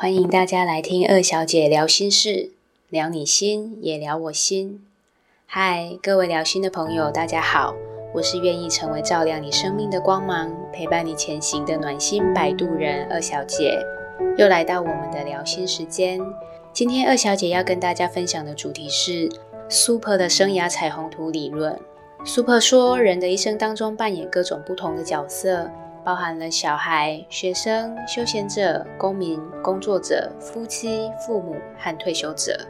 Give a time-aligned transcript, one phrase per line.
[0.00, 2.52] 欢迎大家来听二小姐聊心事，
[2.88, 4.82] 聊你心也聊我心。
[5.44, 7.74] 嗨，各位聊心的朋友，大家好，
[8.14, 13.78] 我是愿意成为照亮你生命的光芒，陪伴你前行的暖心摆渡人二小姐。
[14.38, 16.18] 又来到我们的聊心时间，
[16.72, 19.28] 今天二小姐要跟大家分享的主题是
[19.68, 21.78] Super 的生涯彩虹图理论。
[22.24, 25.70] Super 说，人的一生当中扮演各种不同的角色，
[26.10, 32.66] 包含了小孩、学生、休闲者、公民、工作者、夫妻、父母和退休者。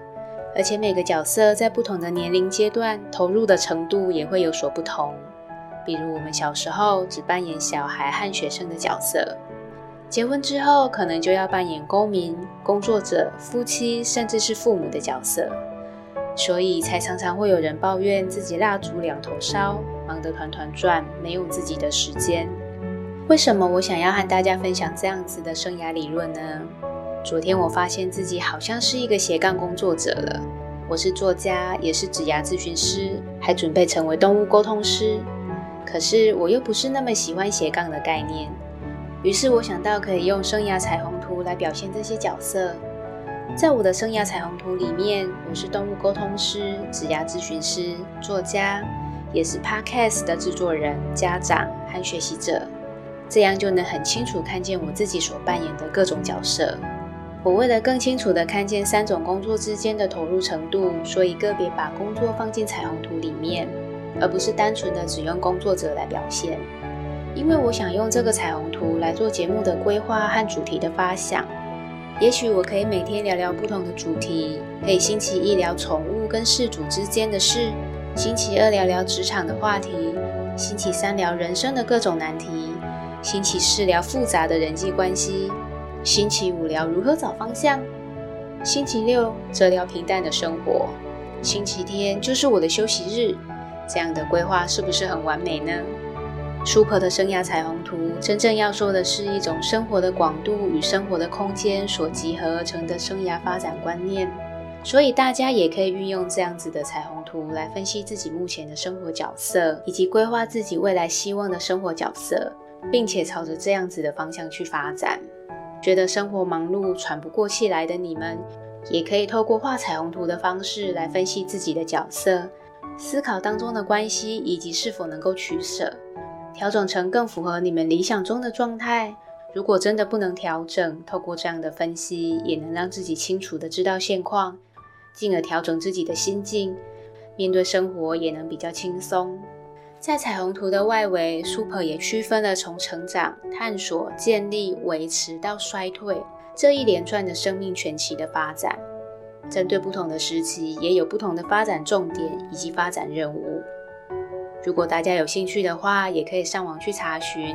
[0.55, 5.15] 而且每个角色在不同的年龄阶段投入的程度也会有所不同。
[5.87, 9.35] 比如我们小时候只扮演小孩和学生的角色，
[10.11, 15.49] 结婚之后可能就要扮演公民、工作者、夫妻，甚至是父母的角色。
[16.37, 22.47] 所以才常常会有人抱怨自己蜡烛两头烧，忙得团团转，没有自己的时间。
[23.31, 26.41] 为什么我想要和大家分享这样子的生涯理论呢？
[27.25, 30.41] 昨天我发现自己好像是一个斜杠工作者了。
[30.89, 35.21] 我是作家，也是指牙咨询师，还准备成为动物沟通师。
[35.87, 38.51] 可是我又不是那么喜欢斜杠的概念。
[39.23, 42.75] 于是我想到可以用生涯彩虹图来表现这些角色。
[43.55, 48.83] 在我的生涯彩虹图里面，我是动物沟通师、指牙咨询师、作家，
[49.33, 52.67] 也是 Podcast 的制作人、家长和学习者，
[53.31, 56.77] 这样就能很清楚看见我自己所扮演的各种角色。
[57.43, 63.69] 我为了更清楚地看见三种工作之间的投入程度，所以个别把工作放进彩虹图里面，
[64.21, 66.59] 而不是单纯的只用工作者来表现。
[67.35, 71.47] 因为我想用这个彩虹图来做节目的规划和主题的发想。
[72.21, 77.71] 也许我可以每天聊聊不同的主题，可以星期一聊宠物跟事主之间的事，
[78.15, 79.93] 星期二聊聊职场的话题，
[80.57, 82.75] 星期三聊人生的各种难题，
[83.23, 85.53] 星期四聊复杂的人际关系，
[86.03, 87.79] 星期五聊如何找方向，
[88.65, 90.89] 星期六则聊平淡的生活，
[91.43, 93.37] 星期天就是我的休息日。
[93.87, 95.73] 这样的规划是不是很完美呢
[96.65, 104.31] ？Super 的生涯彩虹图，真正要说的是一种生活的广度与生活的空间所集合而成的生涯发展观念。
[104.83, 112.51] 所以大家也可以运用这样子的彩虹图来分析自己目前的生活角色，以及规划自己未来希望的生活角色，
[112.91, 115.21] 并且朝着这样子的方向去发展。
[115.83, 118.39] 觉得生活忙碌喘不过气来的你们，
[118.91, 122.49] 也可以透过画彩虹图的方式来分析自己的角色，
[122.99, 125.93] 思考当中的关系以及是否能够取舍。
[126.53, 129.17] 调整成更符合你们理想中的状态。
[129.55, 134.59] 如果真的不能调整，透过这样的分析，也能让自己清楚的知道现况，
[135.15, 136.77] 进而调整自己的心境，
[137.37, 139.39] 面对生活也能比较轻松。
[140.01, 146.17] 在彩虹图的外围，Super 也区分了从成长、探索、建立、维持到衰退
[146.57, 148.79] 这一连串的生命全期的发展。
[149.51, 153.63] 针对不同的时期，也有不同的发展重点以及发展任务。
[154.65, 157.55] 如果大家有兴趣的话，也可以上网去查询，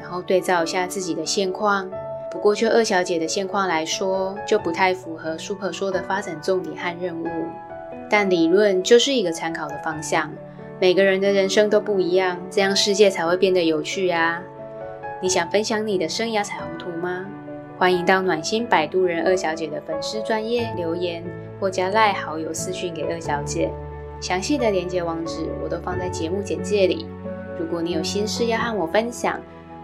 [0.00, 1.90] 然后对照一下自己的现况。
[2.30, 7.26] 不过，就二小姐的现况来说，就不太符合 Super 说的发展重点和任务。
[8.08, 10.30] 但理论就是一个参考的方向，
[10.82, 14.42] 每个人的人生都不一样，这样世界才会变得有趣啊！
[15.22, 17.24] 你想分享你的生涯彩虹图吗？
[17.78, 21.22] 欢迎到暖心摆渡人二小姐的粉丝专业留言，
[21.60, 23.70] 或加赖好友私讯给二小姐。
[24.20, 27.06] 详细的连接网址我都放在节目简介里。
[27.60, 29.40] 如果你有心事要和我分享，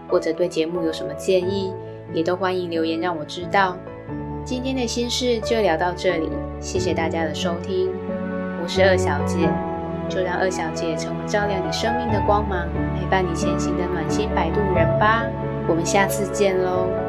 [0.09, 1.71] 或者对节目有什么建议，
[2.13, 3.77] 也都欢迎留言让我知道。
[4.43, 6.27] 今天的心事就聊到这里，
[6.59, 7.89] 谢谢大家的收听。
[8.61, 9.49] 我是二小姐，
[10.09, 12.67] 就让二小姐成为照亮你生命的光芒，
[12.99, 15.23] 陪伴你前行的暖心摆渡人吧。
[15.67, 17.08] 我们下次见喽。